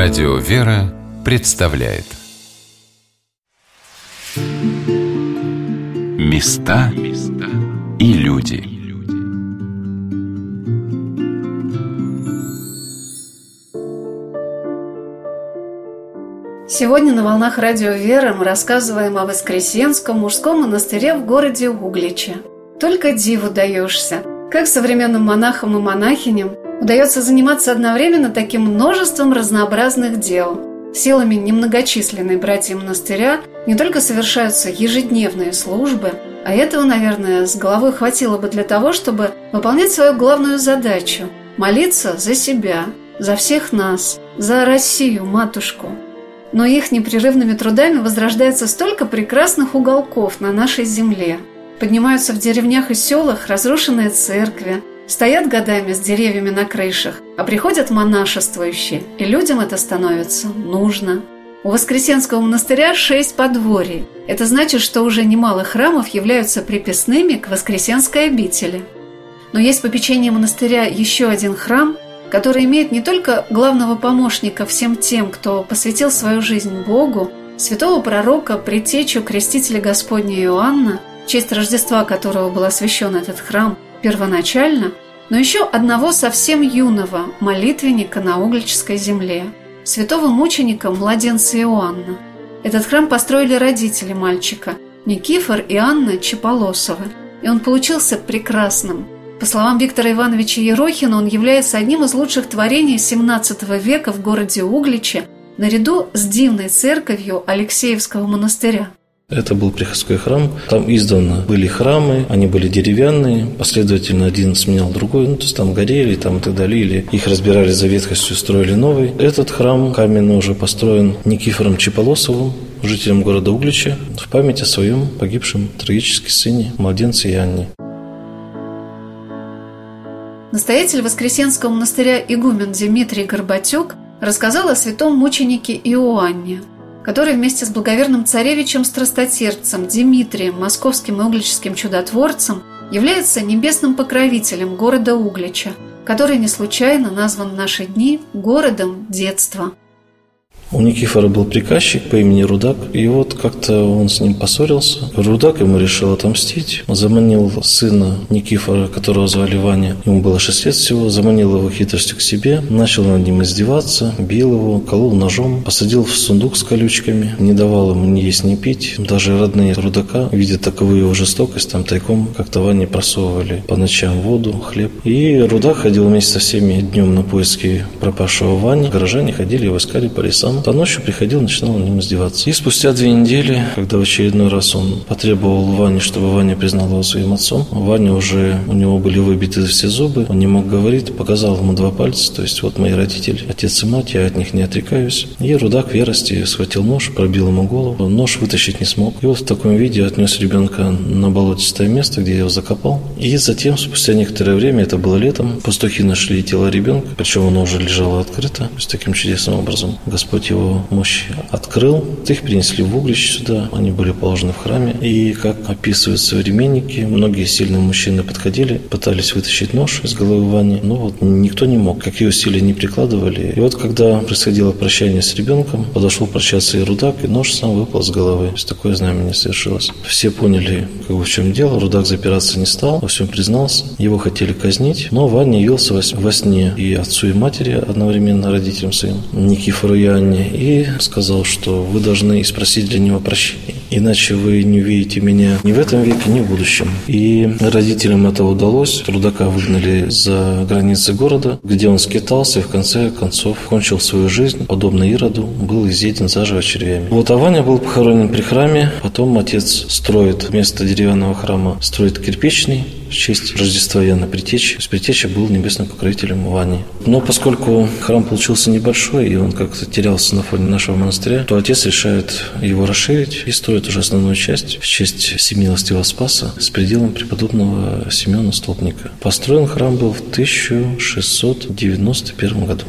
Радио 0.00 0.36
«Вера» 0.36 0.94
представляет 1.24 2.04
Места 6.16 6.92
и 7.98 8.12
люди 8.12 8.62
Сегодня 16.68 17.12
на 17.12 17.24
«Волнах 17.24 17.58
Радио 17.58 17.90
«Вера» 17.90 18.34
мы 18.34 18.44
рассказываем 18.44 19.18
о 19.18 19.26
Воскресенском 19.26 20.20
мужском 20.20 20.60
монастыре 20.60 21.14
в 21.14 21.26
городе 21.26 21.70
Угличе. 21.70 22.36
Только 22.78 23.14
диву 23.14 23.50
даешься, 23.50 24.22
как 24.52 24.68
современным 24.68 25.22
монахам 25.22 25.76
и 25.76 25.80
монахиням 25.80 26.67
удается 26.80 27.22
заниматься 27.22 27.72
одновременно 27.72 28.30
таким 28.30 28.62
множеством 28.62 29.32
разнообразных 29.32 30.20
дел. 30.20 30.60
Силами 30.94 31.34
немногочисленной 31.34 32.36
братья 32.36 32.74
монастыря 32.74 33.40
не 33.66 33.74
только 33.74 34.00
совершаются 34.00 34.70
ежедневные 34.70 35.52
службы, 35.52 36.12
а 36.44 36.54
этого, 36.54 36.84
наверное, 36.84 37.46
с 37.46 37.56
головой 37.56 37.92
хватило 37.92 38.38
бы 38.38 38.48
для 38.48 38.64
того, 38.64 38.92
чтобы 38.92 39.32
выполнять 39.52 39.92
свою 39.92 40.14
главную 40.14 40.58
задачу– 40.58 41.28
молиться 41.58 42.16
за 42.16 42.34
себя, 42.34 42.86
за 43.18 43.36
всех 43.36 43.72
нас, 43.72 44.18
за 44.38 44.64
Россию, 44.64 45.26
матушку. 45.26 45.88
Но 46.52 46.64
их 46.64 46.90
непрерывными 46.92 47.52
трудами 47.52 47.98
возрождается 47.98 48.66
столько 48.66 49.04
прекрасных 49.04 49.74
уголков 49.74 50.40
на 50.40 50.52
нашей 50.52 50.84
земле. 50.84 51.38
Поднимаются 51.78 52.32
в 52.32 52.38
деревнях 52.38 52.90
и 52.90 52.94
селах 52.94 53.48
разрушенные 53.48 54.08
церкви, 54.08 54.82
Стоят 55.08 55.48
годами 55.48 55.94
с 55.94 56.00
деревьями 56.00 56.50
на 56.50 56.66
крышах, 56.66 57.22
а 57.38 57.44
приходят 57.44 57.88
монашествующие, 57.88 59.02
и 59.16 59.24
людям 59.24 59.58
это 59.58 59.78
становится 59.78 60.48
нужно. 60.48 61.22
У 61.64 61.70
Воскресенского 61.70 62.42
монастыря 62.42 62.94
шесть 62.94 63.34
подворий. 63.34 64.04
Это 64.26 64.44
значит, 64.44 64.82
что 64.82 65.00
уже 65.02 65.24
немало 65.24 65.64
храмов 65.64 66.08
являются 66.08 66.60
приписными 66.60 67.34
к 67.34 67.48
Воскресенской 67.48 68.26
обители. 68.26 68.84
Но 69.54 69.60
есть 69.60 69.80
попечение 69.80 70.30
монастыря 70.30 70.84
еще 70.84 71.28
один 71.28 71.56
храм, 71.56 71.96
который 72.30 72.66
имеет 72.66 72.92
не 72.92 73.00
только 73.00 73.46
главного 73.48 73.96
помощника 73.96 74.66
всем 74.66 74.94
тем, 74.94 75.30
кто 75.30 75.62
посвятил 75.62 76.10
свою 76.10 76.42
жизнь 76.42 76.82
Богу, 76.82 77.32
святого 77.56 78.02
пророка, 78.02 78.58
предтечу 78.58 79.22
крестителя 79.22 79.80
Господня 79.80 80.38
Иоанна, 80.42 81.00
честь 81.26 81.50
Рождества 81.50 82.04
которого 82.04 82.50
был 82.50 82.64
освящен 82.64 83.16
этот 83.16 83.40
храм– 83.40 83.78
первоначально, 84.02 84.92
но 85.30 85.36
еще 85.36 85.64
одного 85.64 86.12
совсем 86.12 86.62
юного 86.62 87.26
молитвенника 87.40 88.20
на 88.20 88.40
Углической 88.40 88.96
земле, 88.96 89.44
святого 89.84 90.28
мученика 90.28 90.90
младенца 90.90 91.58
Иоанна. 91.60 92.18
Этот 92.62 92.86
храм 92.86 93.06
построили 93.06 93.54
родители 93.54 94.12
мальчика, 94.12 94.76
Никифор 95.04 95.60
и 95.60 95.76
Анна 95.76 96.18
Чеполосовы, 96.18 97.06
и 97.42 97.48
он 97.48 97.60
получился 97.60 98.16
прекрасным. 98.16 99.06
По 99.40 99.46
словам 99.46 99.78
Виктора 99.78 100.10
Ивановича 100.10 100.60
Ерохина, 100.60 101.18
он 101.18 101.26
является 101.26 101.78
одним 101.78 102.04
из 102.04 102.12
лучших 102.12 102.48
творений 102.48 102.96
XVII 102.96 103.78
века 103.80 104.12
в 104.12 104.20
городе 104.20 104.64
Угличе, 104.64 105.28
наряду 105.56 106.08
с 106.12 106.26
дивной 106.26 106.68
церковью 106.68 107.44
Алексеевского 107.46 108.26
монастыря. 108.26 108.90
Это 109.30 109.54
был 109.54 109.70
приходской 109.70 110.16
храм. 110.16 110.50
Там 110.70 110.86
издавна 110.88 111.44
были 111.46 111.66
храмы, 111.66 112.24
они 112.30 112.46
были 112.46 112.66
деревянные, 112.66 113.44
последовательно 113.44 114.24
один 114.24 114.54
сменял 114.54 114.88
другой, 114.88 115.28
ну, 115.28 115.36
то 115.36 115.42
есть 115.42 115.54
там 115.54 115.74
горели 115.74 116.14
там 116.14 116.38
и 116.38 116.40
так 116.40 116.54
далее, 116.54 116.80
или 116.80 117.06
их 117.12 117.26
разбирали 117.26 117.70
за 117.70 117.88
ветхостью, 117.88 118.36
строили 118.36 118.72
новый. 118.72 119.12
Этот 119.18 119.50
храм 119.50 119.92
каменный 119.92 120.34
уже 120.34 120.54
построен 120.54 121.14
Никифором 121.26 121.76
Чеполосовым, 121.76 122.54
жителем 122.82 123.20
города 123.20 123.52
Углича, 123.52 123.98
в 124.18 124.30
память 124.30 124.62
о 124.62 124.64
своем 124.64 125.06
погибшем 125.06 125.68
трагически 125.76 126.30
сыне, 126.30 126.72
младенце 126.78 127.30
Иоанне. 127.30 127.68
Настоятель 130.52 131.02
Воскресенского 131.02 131.68
монастыря 131.68 132.18
игумен 132.18 132.72
Дмитрий 132.72 133.24
Горбатюк 133.24 133.94
рассказал 134.22 134.70
о 134.70 134.74
святом 134.74 135.18
мученике 135.18 135.74
Иоанне– 135.74 136.62
который 137.08 137.32
вместе 137.32 137.64
с 137.64 137.70
благоверным 137.70 138.26
царевичем 138.26 138.84
Страстотерпцем 138.84 139.88
Дмитрием, 139.88 140.60
московским 140.60 141.22
и 141.22 141.24
углическим 141.24 141.74
чудотворцем, 141.74 142.62
является 142.92 143.40
небесным 143.40 143.94
покровителем 143.94 144.76
города 144.76 145.14
Углича, 145.14 145.72
который 146.04 146.36
не 146.36 146.48
случайно 146.48 147.10
назван 147.10 147.48
в 147.48 147.54
наши 147.54 147.86
дни 147.86 148.20
городом 148.34 149.06
детства. 149.08 149.72
У 150.70 150.82
Никифора 150.82 151.28
был 151.28 151.46
приказчик 151.46 152.02
по 152.10 152.16
имени 152.16 152.42
Рудак, 152.42 152.76
и 152.92 153.08
вот 153.08 153.32
как-то 153.32 153.84
он 153.84 154.10
с 154.10 154.20
ним 154.20 154.34
поссорился. 154.34 155.10
Рудак 155.16 155.60
ему 155.60 155.78
решил 155.78 156.12
отомстить. 156.12 156.84
Заманил 156.88 157.50
сына 157.62 158.18
Никифора, 158.28 158.86
которого 158.86 159.26
звали 159.28 159.56
Ваня, 159.56 159.96
ему 160.04 160.20
было 160.20 160.38
6 160.38 160.66
лет 160.66 160.74
всего, 160.74 161.08
заманил 161.08 161.56
его 161.56 161.70
хитростью 161.70 162.18
к 162.18 162.20
себе, 162.20 162.60
начал 162.68 163.04
над 163.04 163.24
ним 163.24 163.42
издеваться, 163.42 164.14
бил 164.18 164.52
его, 164.52 164.78
колол 164.80 165.14
ножом, 165.14 165.62
посадил 165.62 166.04
в 166.04 166.14
сундук 166.14 166.54
с 166.54 166.62
колючками, 166.62 167.34
не 167.38 167.54
давал 167.54 167.92
ему 167.92 168.04
ни 168.04 168.20
есть, 168.20 168.44
ни 168.44 168.54
пить. 168.54 168.96
Даже 168.98 169.38
родные 169.38 169.72
Рудака, 169.72 170.28
видя 170.32 170.58
таковую 170.58 170.98
его 170.98 171.14
жестокость, 171.14 171.72
там 171.72 171.82
тайком 171.84 172.28
как-то 172.36 172.60
Ване 172.60 172.86
просовывали 172.86 173.64
по 173.66 173.76
ночам 173.76 174.20
воду, 174.20 174.52
хлеб. 174.52 174.92
И 175.04 175.38
Рудак 175.38 175.78
ходил 175.78 176.06
вместе 176.06 176.32
со 176.32 176.40
всеми 176.40 176.82
днем 176.82 177.14
на 177.14 177.22
поиски 177.22 177.86
пропавшего 178.00 178.56
Вани. 178.56 178.90
Горожане 178.90 179.32
ходили 179.32 179.64
его 179.64 179.78
искали 179.78 180.08
по 180.08 180.20
лесам, 180.20 180.57
то 180.62 180.72
ночью 180.72 181.02
приходил, 181.02 181.40
начинал 181.40 181.74
над 181.74 181.84
ним 181.84 182.00
издеваться. 182.00 182.48
И 182.48 182.52
спустя 182.52 182.92
две 182.92 183.10
недели, 183.10 183.62
когда 183.74 183.98
в 183.98 184.02
очередной 184.02 184.48
раз 184.48 184.74
он 184.74 185.00
потребовал 185.06 185.64
Ване, 185.64 186.00
чтобы 186.00 186.32
Ваня 186.32 186.56
признал 186.56 186.88
его 186.88 187.02
своим 187.02 187.32
отцом, 187.32 187.66
Ваня 187.70 188.12
уже, 188.12 188.60
у 188.66 188.72
него 188.72 188.98
были 188.98 189.18
выбиты 189.18 189.64
все 189.66 189.88
зубы, 189.88 190.26
он 190.28 190.38
не 190.38 190.46
мог 190.46 190.68
говорить, 190.68 191.16
показал 191.16 191.56
ему 191.56 191.72
два 191.72 191.90
пальца, 191.90 192.32
то 192.34 192.42
есть 192.42 192.62
вот 192.62 192.78
мои 192.78 192.92
родители, 192.92 193.44
отец 193.48 193.82
и 193.82 193.86
мать, 193.86 194.14
я 194.14 194.26
от 194.26 194.36
них 194.36 194.54
не 194.54 194.62
отрекаюсь. 194.62 195.26
И 195.40 195.54
Рудак 195.54 195.92
в 195.92 195.94
ярости 195.94 196.44
схватил 196.44 196.82
нож, 196.82 197.10
пробил 197.14 197.48
ему 197.48 197.64
голову, 197.64 198.08
нож 198.08 198.38
вытащить 198.38 198.80
не 198.80 198.86
смог. 198.86 199.14
И 199.22 199.26
вот 199.26 199.40
в 199.40 199.44
таком 199.44 199.76
виде 199.76 200.04
отнес 200.04 200.38
ребенка 200.40 200.84
на 200.84 201.30
болотистое 201.30 201.88
место, 201.88 202.20
где 202.20 202.32
я 202.32 202.38
его 202.38 202.48
закопал. 202.48 203.00
И 203.18 203.36
затем, 203.36 203.76
спустя 203.78 204.14
некоторое 204.14 204.54
время, 204.54 204.82
это 204.82 204.98
было 204.98 205.16
летом, 205.16 205.60
пастухи 205.62 206.02
нашли 206.02 206.42
тело 206.42 206.68
ребенка, 206.68 207.08
причем 207.16 207.46
оно 207.46 207.62
уже 207.62 207.78
лежало 207.78 208.20
открыто, 208.20 208.64
то 208.64 208.74
есть 208.76 208.90
таким 208.90 209.12
чудесным 209.12 209.58
образом. 209.58 209.98
Господь 210.06 210.47
его 210.50 210.86
мощи 210.90 211.24
открыл. 211.50 212.04
Их 212.26 212.42
принесли 212.42 212.84
в 212.84 212.96
Углич 212.96 213.38
сюда, 213.38 213.68
они 213.72 213.90
были 213.90 214.12
положены 214.12 214.52
в 214.52 214.58
храме. 214.58 214.94
И, 215.00 215.32
как 215.32 215.56
описывают 215.68 216.20
современники, 216.20 217.00
многие 217.00 217.44
сильные 217.44 217.80
мужчины 217.80 218.22
подходили, 218.22 218.78
пытались 218.78 219.34
вытащить 219.34 219.74
нож 219.74 220.00
из 220.02 220.14
головы 220.14 220.44
Вани, 220.50 220.80
но 220.82 220.96
вот 220.96 221.20
никто 221.20 221.66
не 221.66 221.76
мог, 221.76 222.02
какие 222.02 222.28
усилия 222.28 222.60
не 222.60 222.74
прикладывали. 222.74 223.52
И 223.56 223.60
вот, 223.60 223.74
когда 223.74 224.18
происходило 224.18 224.72
прощание 224.72 225.22
с 225.22 225.34
ребенком, 225.34 225.84
подошел 225.84 226.26
прощаться 226.26 226.78
и 226.78 226.82
Рудак, 226.82 227.16
и 227.24 227.28
нож 227.28 227.52
сам 227.52 227.74
выпал 227.74 228.02
с 228.02 228.10
головы. 228.10 228.48
То 228.48 228.54
есть 228.54 228.68
такое 228.68 228.94
знамение 228.94 229.34
совершилось. 229.34 229.90
Все 230.06 230.30
поняли, 230.30 230.88
как 231.06 231.16
бы 231.16 231.24
в 231.24 231.28
чем 231.28 231.52
дело. 231.52 231.80
Рудак 231.80 232.06
запираться 232.06 232.58
не 232.58 232.66
стал, 232.66 232.98
во 233.00 233.08
всем 233.08 233.26
признался. 233.26 233.84
Его 233.98 234.18
хотели 234.18 234.52
казнить, 234.52 235.08
но 235.10 235.28
Ваня 235.28 235.60
явился 235.60 235.94
во 235.94 236.32
сне 236.32 236.74
и 236.76 236.94
отцу, 236.94 237.28
и 237.28 237.32
матери, 237.32 237.72
одновременно 237.72 238.50
родителям 238.50 238.92
своим, 238.92 239.16
Никифору 239.32 239.94
и 239.94 240.06
Анне, 240.06 240.37
и 240.40 240.86
сказал, 241.00 241.44
что 241.44 241.82
вы 241.82 242.00
должны 242.00 242.42
спросить 242.44 242.88
для 242.88 242.98
него 242.98 243.20
прощения, 243.20 243.74
иначе 243.90 244.34
вы 244.34 244.62
не 244.62 244.80
увидите 244.80 245.20
меня 245.20 245.58
ни 245.62 245.72
в 245.72 245.78
этом 245.78 246.02
веке, 246.02 246.28
ни 246.28 246.40
в 246.40 246.48
будущем. 246.48 246.88
И 247.06 247.50
родителям 247.60 248.26
это 248.26 248.44
удалось. 248.44 249.02
Трудака 249.06 249.48
выгнали 249.48 250.08
за 250.08 250.66
границы 250.68 251.12
города, 251.12 251.58
где 251.62 251.88
он 251.88 251.98
скитался 251.98 252.60
и 252.60 252.62
в 252.62 252.68
конце 252.68 253.10
концов 253.10 253.58
кончил 253.68 254.00
свою 254.00 254.28
жизнь, 254.28 254.66
подобно 254.66 255.10
Ироду, 255.10 255.42
был 255.42 255.88
изъеден 255.88 256.28
заживо 256.28 256.62
червями. 256.62 257.08
Вот 257.10 257.30
Аваня 257.30 257.62
был 257.62 257.78
похоронен 257.78 258.28
при 258.28 258.42
храме, 258.42 258.90
потом 259.02 259.38
отец 259.38 259.86
строит 259.88 260.48
вместо 260.48 260.84
деревянного 260.84 261.34
храма, 261.34 261.78
строит 261.80 262.18
кирпичный, 262.18 262.84
в 263.08 263.12
честь 263.12 263.56
Рождества 263.56 264.04
Иоанна 264.04 264.26
Притечи. 264.26 264.76
То 264.76 264.94
есть 264.94 265.26
был 265.26 265.48
небесным 265.48 265.88
покровителем 265.88 266.44
Вани. 266.44 266.80
Но 267.06 267.20
поскольку 267.20 267.88
храм 268.00 268.22
получился 268.22 268.70
небольшой, 268.70 269.28
и 269.28 269.36
он 269.36 269.52
как-то 269.52 269.84
терялся 269.86 270.36
на 270.36 270.42
фоне 270.42 270.68
нашего 270.68 270.96
монастыря, 270.96 271.44
то 271.44 271.56
отец 271.56 271.86
решает 271.86 272.44
его 272.60 272.84
расширить 272.86 273.44
и 273.46 273.52
строит 273.52 273.86
уже 273.88 274.00
основную 274.00 274.34
часть 274.34 274.78
в 274.80 274.86
честь 274.86 275.36
Всемилостивого 275.36 276.02
Спаса 276.02 276.52
с 276.58 276.68
пределом 276.70 277.12
преподобного 277.12 278.10
Семена 278.10 278.52
Столпника. 278.52 279.10
Построен 279.20 279.66
храм 279.66 279.96
был 279.96 280.12
в 280.12 280.20
1691 280.20 282.66
году. 282.66 282.84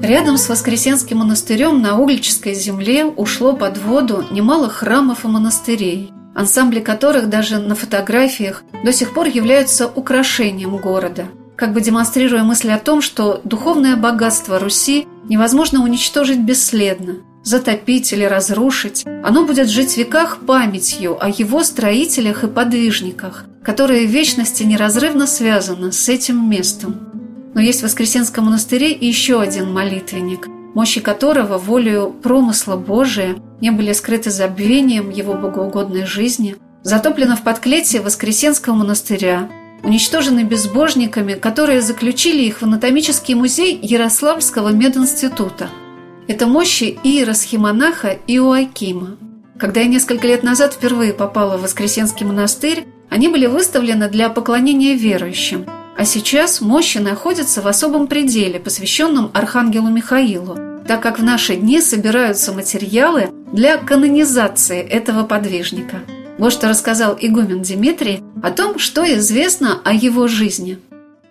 Рядом 0.00 0.38
с 0.38 0.48
Воскресенским 0.48 1.18
монастырем 1.18 1.82
на 1.82 1.98
Углической 1.98 2.54
земле 2.54 3.04
ушло 3.04 3.54
под 3.54 3.76
воду 3.78 4.24
немало 4.32 4.68
храмов 4.68 5.24
и 5.24 5.28
монастырей– 5.28 6.10
ансамбли 6.34 6.80
которых 6.80 7.28
даже 7.28 7.58
на 7.58 7.74
фотографиях 7.74 8.62
до 8.84 8.92
сих 8.92 9.12
пор 9.14 9.26
являются 9.26 9.86
украшением 9.86 10.76
города. 10.76 11.26
как 11.56 11.74
бы 11.74 11.82
демонстрируя 11.82 12.42
мысль 12.42 12.70
о 12.70 12.78
том, 12.78 13.02
что 13.02 13.42
духовное 13.44 13.94
богатство 13.94 14.58
Руси 14.58 15.06
невозможно 15.28 15.82
уничтожить 15.82 16.40
бесследно, 16.40 17.16
затопить 17.42 18.12
или 18.14 18.24
разрушить. 18.24 19.04
Оно 19.22 19.44
будет 19.44 19.68
жить 19.68 19.92
в 19.92 19.96
веках 19.98 20.38
памятью 20.46 21.22
о 21.22 21.28
его 21.28 21.62
строителях 21.62 22.44
и 22.44 22.48
подвижниках, 22.48 23.44
которые 23.62 24.06
в 24.06 24.10
вечности 24.10 24.62
неразрывно 24.62 25.26
связаны 25.26 25.92
с 25.92 26.08
этим 26.08 26.48
местом. 26.48 27.10
Но 27.52 27.60
есть 27.60 27.80
в 27.80 27.84
Воскресенском 27.84 28.46
монастыре 28.46 28.90
еще 28.92 29.40
один 29.40 29.70
молитвенник, 29.70 30.48
мощи 30.74 31.00
которого 31.00 31.58
волею 31.58 32.10
промысла 32.10 32.76
Божия 32.76 33.36
не 33.60 33.70
были 33.70 33.92
скрыты 33.92 34.30
забвением 34.30 35.10
его 35.10 35.34
богоугодной 35.34 36.06
жизни, 36.06 36.56
затоплено 36.82 37.36
в 37.36 37.42
подклете 37.42 38.00
Воскресенского 38.00 38.74
монастыря, 38.74 39.50
уничтожены 39.82 40.44
безбожниками, 40.44 41.34
которые 41.34 41.82
заключили 41.82 42.42
их 42.42 42.58
в 42.58 42.62
анатомический 42.64 43.34
музей 43.34 43.78
Ярославского 43.80 44.70
мединститута. 44.70 45.68
Это 46.28 46.46
мощи 46.46 46.98
иеросхимонаха 47.02 48.16
Иоакима. 48.26 49.16
Когда 49.58 49.80
я 49.80 49.86
несколько 49.86 50.26
лет 50.26 50.42
назад 50.42 50.74
впервые 50.74 51.12
попала 51.12 51.58
в 51.58 51.62
Воскресенский 51.62 52.24
монастырь, 52.24 52.86
они 53.10 53.28
были 53.28 53.46
выставлены 53.46 54.08
для 54.08 54.30
поклонения 54.30 54.94
верующим– 54.94 55.66
а 56.00 56.06
сейчас 56.06 56.62
мощи 56.62 56.96
находятся 56.96 57.60
в 57.60 57.68
особом 57.68 58.06
пределе, 58.06 58.58
посвященном 58.58 59.30
Архангелу 59.34 59.90
Михаилу, 59.90 60.56
так 60.88 61.02
как 61.02 61.18
в 61.18 61.22
наши 61.22 61.56
дни 61.56 61.82
собираются 61.82 62.52
материалы 62.52 63.28
для 63.52 63.76
канонизации 63.76 64.80
этого 64.80 65.24
подвижника. 65.24 65.98
Вот 66.38 66.54
что 66.54 66.70
рассказал 66.70 67.18
игумен 67.20 67.60
Дмитрий 67.60 68.22
о 68.42 68.50
том, 68.50 68.78
что 68.78 69.04
известно 69.18 69.78
о 69.84 69.92
его 69.92 70.26
жизни. 70.26 70.78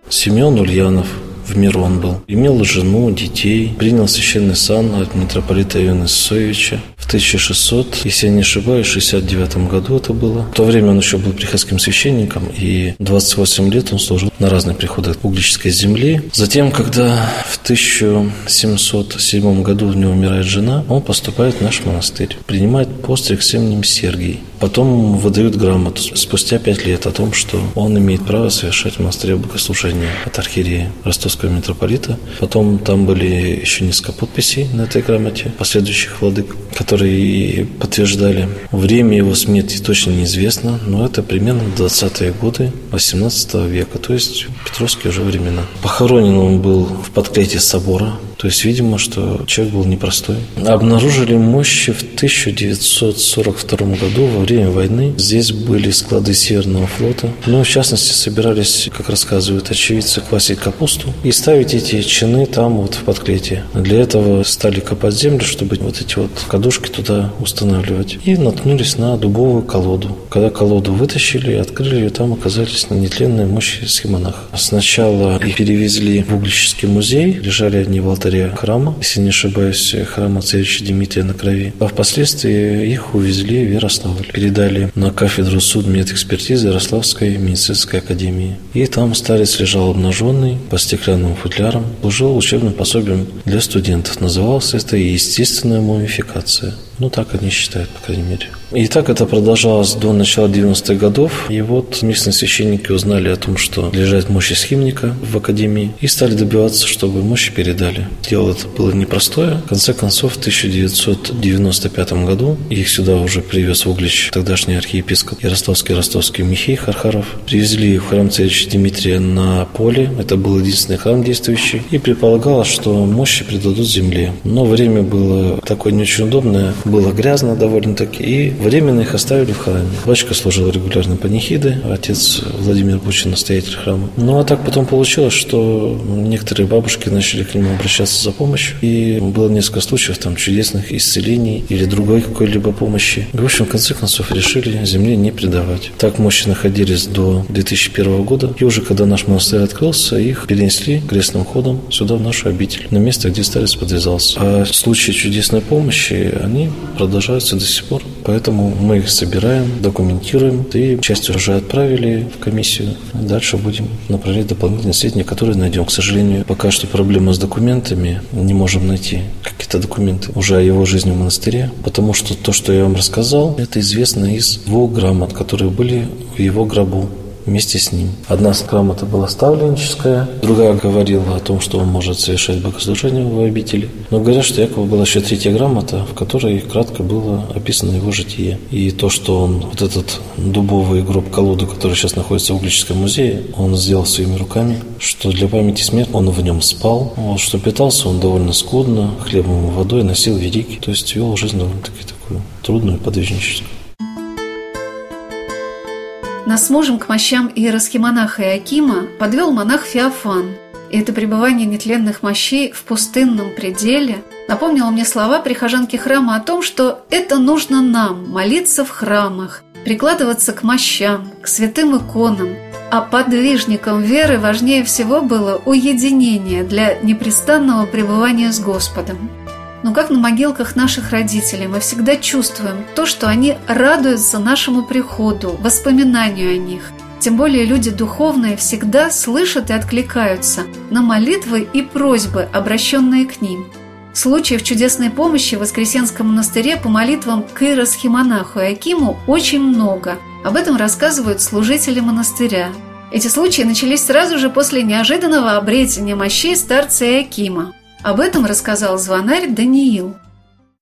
Семен 0.07 0.59
Ульянов 0.59 1.07
в 1.49 1.57
Мирон 1.57 1.99
был. 1.99 2.21
Имел 2.27 2.63
жену, 2.63 3.11
детей, 3.11 3.73
принял 3.77 4.07
священный 4.07 4.55
сан 4.55 5.01
от 5.01 5.15
митрополита 5.15 5.83
Иоанна 5.83 6.07
Сосовича. 6.07 6.79
1600, 7.09 8.05
если 8.05 8.27
я 8.27 8.33
не 8.33 8.41
ошибаюсь, 8.41 8.85
69 8.85 9.67
году 9.67 9.97
это 9.97 10.13
было. 10.13 10.43
В 10.43 10.53
то 10.53 10.63
время 10.63 10.91
он 10.91 10.99
еще 10.99 11.17
был 11.17 11.31
приходским 11.31 11.79
священником, 11.79 12.43
и 12.55 12.93
28 12.99 13.71
лет 13.71 13.91
он 13.91 13.97
служил 13.97 14.31
на 14.37 14.47
разных 14.47 14.77
приходах 14.77 15.17
публической 15.17 15.71
земли. 15.71 16.21
Затем, 16.33 16.71
когда 16.71 17.27
в 17.49 17.57
1707 17.63 19.63
году 19.63 19.87
у 19.87 19.93
него 19.93 20.11
умирает 20.11 20.45
жена, 20.45 20.85
он 20.87 21.01
поступает 21.01 21.55
в 21.55 21.61
наш 21.61 21.83
монастырь, 21.83 22.37
принимает 22.45 23.01
постриг 23.01 23.41
с 23.41 23.55
именем 23.55 23.83
Сергий. 23.83 24.41
Потом 24.59 25.17
выдают 25.17 25.55
грамоту 25.55 26.01
спустя 26.15 26.59
пять 26.59 26.85
лет 26.85 27.07
о 27.07 27.11
том, 27.11 27.33
что 27.33 27.59
он 27.75 27.97
имеет 27.97 28.25
право 28.25 28.49
совершать 28.49 28.95
в 28.95 28.99
монастыре 28.99 29.37
богослужение 29.37 30.09
от 30.25 30.37
архиерея 30.37 30.91
ростовского 31.05 31.38
митрополита. 31.47 32.17
Потом 32.39 32.79
там 32.79 33.05
были 33.05 33.59
еще 33.61 33.85
несколько 33.85 34.11
подписей 34.11 34.67
на 34.73 34.83
этой 34.83 35.01
грамоте 35.01 35.51
последующих 35.57 36.21
владык, 36.21 36.55
которые 36.75 37.65
подтверждали. 37.65 38.49
Время 38.71 39.17
его 39.17 39.35
смерти 39.35 39.81
точно 39.81 40.11
неизвестно, 40.11 40.79
но 40.85 41.05
это 41.05 41.23
примерно 41.23 41.63
20-е 41.77 42.33
годы 42.33 42.71
18 42.91 43.53
века, 43.67 43.99
то 43.99 44.13
есть 44.13 44.47
Петровские 44.65 45.11
уже 45.11 45.21
времена. 45.21 45.63
Похоронен 45.81 46.37
он 46.37 46.61
был 46.61 46.85
в 46.85 47.11
подклете 47.11 47.59
собора 47.59 48.13
то 48.39 48.47
есть, 48.47 48.63
видимо, 48.63 48.97
что 48.97 49.43
человек 49.47 49.73
был 49.73 49.83
непростой. 49.83 50.37
Обнаружили 50.65 51.35
мощи 51.35 51.91
в 51.91 52.01
1942 52.01 53.77
году 53.97 54.27
во 54.27 54.39
время 54.45 54.69
войны. 54.69 55.13
Здесь 55.17 55.51
были 55.51 55.91
склады 55.91 56.33
Северного 56.33 56.87
флота. 56.87 57.29
Ну, 57.45 57.61
в 57.61 57.67
частности, 57.67 58.13
собирались, 58.13 58.89
как 58.95 59.09
рассказывают 59.09 59.69
очевидцы, 59.69 60.21
квасить 60.21 60.59
капусту 60.59 61.13
и 61.25 61.33
ставить 61.33 61.73
эти 61.73 62.01
чины 62.01 62.45
там 62.45 62.77
вот 62.77 62.93
в 62.95 63.03
подклете. 63.03 63.65
Для 63.73 63.99
этого 63.99 64.43
стали 64.43 64.79
копать 64.79 65.15
землю, 65.15 65.43
чтобы 65.43 65.75
вот 65.81 65.99
эти 65.99 66.17
вот 66.17 66.31
кадушки 66.47 66.87
туда 66.87 67.33
устанавливать. 67.41 68.19
И 68.23 68.37
наткнулись 68.37 68.97
на 68.97 69.17
дубовую 69.17 69.63
колоду. 69.63 70.17
Когда 70.29 70.49
колоду 70.49 70.93
вытащили 70.93 71.51
и 71.51 71.55
открыли 71.55 71.95
ее, 71.95 72.09
там 72.09 72.31
оказались 72.31 72.89
нетленные 72.89 73.47
мощи 73.47 73.83
схемонаха. 73.83 74.39
Сначала 74.55 75.37
их 75.43 75.57
перевезли 75.57 76.23
в 76.23 76.33
Углический 76.33 76.87
музей, 76.87 77.33
лежали 77.33 77.83
они 77.83 77.99
в 77.99 78.07
алтаре 78.07 78.28
алтаре 78.29 78.55
храма, 78.55 78.95
если 78.99 79.21
не 79.21 79.29
ошибаюсь, 79.29 79.95
храма 80.13 80.41
царевича 80.41 80.85
Дмитрия 80.85 81.23
на 81.23 81.33
крови. 81.33 81.73
А 81.79 81.87
впоследствии 81.87 82.91
их 82.91 83.15
увезли 83.15 83.65
в 83.65 83.73
Ярославль, 83.73 84.27
передали 84.31 84.91
на 84.95 85.11
кафедру 85.11 85.59
судмедэкспертизы 85.59 86.67
Ярославской 86.67 87.37
медицинской 87.37 87.99
академии. 87.99 88.57
И 88.73 88.85
там 88.85 89.15
старец 89.15 89.59
лежал 89.59 89.89
обнаженный 89.89 90.57
по 90.69 90.77
стеклянным 90.77 91.35
футлярам, 91.35 91.85
служил 92.01 92.37
учебным 92.37 92.73
пособием 92.73 93.27
для 93.45 93.61
студентов. 93.61 94.21
Называлось 94.21 94.73
это 94.73 94.95
естественная 94.95 95.81
мумификация. 95.81 96.75
Ну, 96.99 97.09
так 97.09 97.33
они 97.33 97.49
считают, 97.49 97.89
по 97.89 98.05
крайней 98.05 98.23
мере. 98.23 98.47
И 98.71 98.87
так 98.87 99.09
это 99.09 99.25
продолжалось 99.25 99.93
до 99.93 100.13
начала 100.13 100.47
90-х 100.47 100.93
годов. 100.95 101.49
И 101.49 101.61
вот 101.61 102.01
местные 102.03 102.33
священники 102.33 102.91
узнали 102.91 103.29
о 103.29 103.35
том, 103.35 103.57
что 103.57 103.89
лежат 103.93 104.29
мощи 104.29 104.53
схимника 104.53 105.15
в 105.23 105.37
академии, 105.37 105.91
и 106.01 106.07
стали 106.07 106.35
добиваться, 106.35 106.85
чтобы 106.85 107.23
мощи 107.23 107.51
передали. 107.51 108.07
Дело 108.29 108.51
это 108.51 108.67
было 108.67 108.91
непростое. 108.91 109.61
В 109.65 109.69
конце 109.69 109.93
концов, 109.93 110.33
в 110.33 110.37
1995 110.37 112.11
году 112.25 112.57
их 112.69 112.89
сюда 112.89 113.15
уже 113.15 113.41
привез 113.41 113.85
в 113.85 113.89
Углич 113.89 114.29
тогдашний 114.31 114.75
архиепископ 114.75 115.41
Ярославский 115.41 115.95
ростовский 115.95 116.43
Михей 116.43 116.75
Хархаров. 116.75 117.25
Привезли 117.47 117.97
в 117.97 118.07
храм 118.07 118.29
царевича 118.29 118.69
Дмитрия 118.69 119.19
на 119.19 119.65
поле. 119.65 120.11
Это 120.19 120.35
был 120.35 120.59
единственный 120.59 120.97
храм 120.97 121.23
действующий. 121.23 121.81
И 121.89 121.97
предполагалось, 121.97 122.67
что 122.67 122.93
мощи 123.05 123.43
предадут 123.43 123.87
земле. 123.87 124.33
Но 124.43 124.65
время 124.65 125.01
было 125.01 125.59
такое 125.61 125.91
не 125.93 126.03
очень 126.03 126.25
удобное. 126.25 126.73
Было 126.89 127.11
грязно 127.11 127.55
довольно-таки. 127.55 128.23
И 128.23 128.49
Временно 128.49 129.01
их 129.01 129.13
оставили 129.13 129.51
в 129.51 129.59
храме. 129.59 129.87
Батюшка 130.05 130.33
служил 130.33 130.69
регулярно 130.69 131.15
панихиды, 131.15 131.77
отец 131.91 132.41
Владимир 132.59 132.97
Бучин, 132.99 133.31
настоятель 133.31 133.73
храма. 133.73 134.09
Ну, 134.17 134.39
а 134.39 134.43
так 134.43 134.63
потом 134.63 134.85
получилось, 134.85 135.33
что 135.33 135.99
некоторые 136.05 136.67
бабушки 136.67 137.09
начали 137.09 137.43
к 137.43 137.55
нему 137.55 137.73
обращаться 137.73 138.21
за 138.23 138.31
помощью. 138.31 138.75
И 138.81 139.19
было 139.19 139.49
несколько 139.49 139.81
случаев 139.81 140.17
там 140.17 140.35
чудесных 140.35 140.91
исцелений 140.91 141.63
или 141.69 141.85
другой 141.85 142.21
какой-либо 142.21 142.71
помощи. 142.71 143.27
И, 143.33 143.37
в 143.37 143.45
общем, 143.45 143.65
в 143.65 143.69
конце 143.69 143.93
концов 143.93 144.31
решили 144.31 144.83
земле 144.85 145.15
не 145.15 145.31
предавать. 145.31 145.91
Так 145.97 146.19
мощи 146.19 146.47
находились 146.47 147.05
до 147.05 147.45
2001 147.49 148.23
года. 148.23 148.53
И 148.59 148.63
уже 148.63 148.81
когда 148.81 149.05
наш 149.05 149.27
монастырь 149.27 149.61
открылся, 149.61 150.17
их 150.17 150.47
перенесли 150.47 151.01
крестным 151.01 151.45
ходом 151.45 151.81
сюда, 151.91 152.15
в 152.15 152.21
нашу 152.21 152.49
обитель, 152.49 152.87
на 152.89 152.97
место, 152.97 153.29
где 153.29 153.43
старец 153.43 153.75
подвязался. 153.75 154.39
А 154.39 154.65
случаи 154.65 155.11
чудесной 155.11 155.61
помощи, 155.61 156.33
они 156.41 156.69
продолжаются 156.97 157.55
до 157.55 157.65
сих 157.65 157.85
пор. 157.85 158.03
Поэтому 158.25 158.69
мы 158.69 158.97
их 158.97 159.09
собираем, 159.09 159.81
документируем 159.81 160.63
и 160.73 160.99
часть 161.01 161.29
уже 161.29 161.55
отправили 161.55 162.27
в 162.35 162.43
комиссию. 162.43 162.95
Дальше 163.13 163.57
будем 163.57 163.87
направлять 164.09 164.47
дополнительные 164.47 164.93
сведения, 164.93 165.23
которые 165.23 165.57
найдем. 165.57 165.85
К 165.85 165.91
сожалению, 165.91 166.45
пока 166.45 166.71
что 166.71 166.87
проблема 166.87 167.33
с 167.33 167.39
документами. 167.39 168.21
Не 168.33 168.53
можем 168.53 168.87
найти 168.87 169.21
какие-то 169.43 169.79
документы 169.79 170.31
уже 170.35 170.57
о 170.57 170.61
его 170.61 170.85
жизни 170.85 171.11
в 171.11 171.17
монастыре, 171.17 171.71
потому 171.83 172.13
что 172.13 172.35
то, 172.35 172.51
что 172.51 172.73
я 172.73 172.83
вам 172.83 172.95
рассказал, 172.95 173.55
это 173.57 173.79
известно 173.79 174.35
из 174.35 174.57
двух 174.57 174.91
грамот, 174.91 175.33
которые 175.33 175.71
были 175.71 176.07
в 176.35 176.39
его 176.39 176.65
гробу 176.65 177.09
вместе 177.49 177.79
с 177.79 177.91
ним. 177.91 178.09
Одна 178.27 178.53
грамота 178.69 179.05
была 179.05 179.27
ставленническая, 179.27 180.29
другая 180.41 180.73
говорила 180.73 181.35
о 181.35 181.39
том, 181.39 181.59
что 181.59 181.79
он 181.79 181.87
может 181.87 182.19
совершать 182.19 182.61
богослужение 182.61 183.25
в 183.25 183.39
обители. 183.41 183.89
Но 184.11 184.19
говорят, 184.19 184.45
что 184.45 184.61
якобы 184.61 184.85
была 184.85 185.01
еще 185.01 185.21
третья 185.21 185.51
грамота, 185.51 186.05
в 186.05 186.13
которой 186.13 186.59
кратко 186.59 187.03
было 187.03 187.45
описано 187.55 187.95
его 187.95 188.11
житие. 188.11 188.59
И 188.71 188.91
то, 188.91 189.09
что 189.09 189.43
он 189.43 189.65
вот 189.71 189.81
этот 189.81 190.21
дубовый 190.37 191.01
гроб 191.01 191.29
колоду, 191.31 191.67
который 191.67 191.95
сейчас 191.95 192.15
находится 192.15 192.53
в 192.53 192.57
Углическом 192.57 192.97
музее, 192.97 193.43
он 193.57 193.75
сделал 193.75 194.05
своими 194.05 194.35
руками, 194.35 194.79
что 194.99 195.31
для 195.31 195.47
памяти 195.47 195.81
смерти 195.81 196.11
он 196.13 196.29
в 196.29 196.41
нем 196.41 196.61
спал, 196.61 197.13
вот, 197.15 197.39
что 197.39 197.57
питался 197.57 198.09
он 198.09 198.19
довольно 198.19 198.53
скудно, 198.53 199.11
хлебом 199.21 199.67
и 199.67 199.71
водой, 199.71 200.03
носил 200.03 200.37
великий, 200.37 200.77
то 200.77 200.91
есть 200.91 201.15
вел 201.15 201.35
жизнь 201.35 201.57
довольно-таки 201.57 202.03
такую 202.05 202.41
трудную, 202.61 202.99
подвижническую. 202.99 203.78
Нас 206.49 206.65
с 206.65 206.69
мужем 206.71 206.97
к 206.97 207.07
мощам 207.07 207.51
иеросхимонаха 207.53 208.41
Иакима 208.41 209.03
подвел 209.19 209.51
монах 209.51 209.83
Феофан. 209.83 210.55
И 210.89 210.99
это 210.99 211.13
пребывание 211.13 211.67
нетленных 211.67 212.23
мощей 212.23 212.71
в 212.71 212.85
пустынном 212.85 213.53
пределе 213.53 214.23
напомнило 214.47 214.89
мне 214.89 215.05
слова 215.05 215.41
прихожанки 215.41 215.95
храма 215.95 216.35
о 216.35 216.39
том, 216.39 216.63
что 216.63 217.05
это 217.11 217.37
нужно 217.37 217.83
нам 217.83 218.31
молиться 218.31 218.83
в 218.83 218.89
храмах, 218.89 219.63
прикладываться 219.85 220.51
к 220.51 220.63
мощам, 220.63 221.29
к 221.39 221.47
святым 221.47 221.95
иконам, 221.95 222.55
а 222.89 223.01
подвижникам 223.01 224.01
веры 224.01 224.39
важнее 224.39 224.83
всего 224.83 225.21
было 225.21 225.61
уединение 225.67 226.63
для 226.63 226.95
непрестанного 227.03 227.85
пребывания 227.85 228.51
с 228.51 228.59
Господом. 228.59 229.29
Но 229.83 229.93
как 229.93 230.09
на 230.09 230.19
могилках 230.19 230.75
наших 230.75 231.11
родителей 231.11 231.67
мы 231.67 231.79
всегда 231.79 232.15
чувствуем 232.15 232.85
то, 232.95 233.05
что 233.05 233.27
они 233.27 233.57
радуются 233.67 234.39
нашему 234.39 234.83
приходу, 234.83 235.57
воспоминанию 235.61 236.53
о 236.53 236.57
них. 236.57 236.91
Тем 237.19 237.35
более 237.35 237.65
люди 237.65 237.89
духовные 237.89 238.55
всегда 238.55 239.11
слышат 239.11 239.69
и 239.69 239.73
откликаются 239.73 240.61
на 240.89 241.01
молитвы 241.01 241.67
и 241.73 241.81
просьбы, 241.81 242.47
обращенные 242.53 243.25
к 243.25 243.41
ним. 243.41 243.65
Случаев 244.13 244.63
чудесной 244.63 245.09
помощи 245.09 245.55
в 245.55 245.59
Воскресенском 245.59 246.27
монастыре 246.29 246.77
по 246.77 246.89
молитвам 246.89 247.43
к 247.43 247.61
иеросхимонаху 247.61 248.59
и 248.59 248.73
Акиму 248.73 249.17
очень 249.27 249.61
много. 249.61 250.17
Об 250.43 250.55
этом 250.55 250.77
рассказывают 250.77 251.41
служители 251.41 251.99
монастыря. 251.99 252.69
Эти 253.11 253.27
случаи 253.27 253.63
начались 253.63 254.05
сразу 254.05 254.37
же 254.37 254.49
после 254.49 254.83
неожиданного 254.83 255.57
обретения 255.57 256.15
мощей 256.15 256.55
старца 256.55 257.05
Иакима. 257.05 257.73
Об 258.01 258.21
этом 258.21 258.45
рассказал 258.45 258.97
звонарь 258.97 259.49
Даниил. 259.49 260.15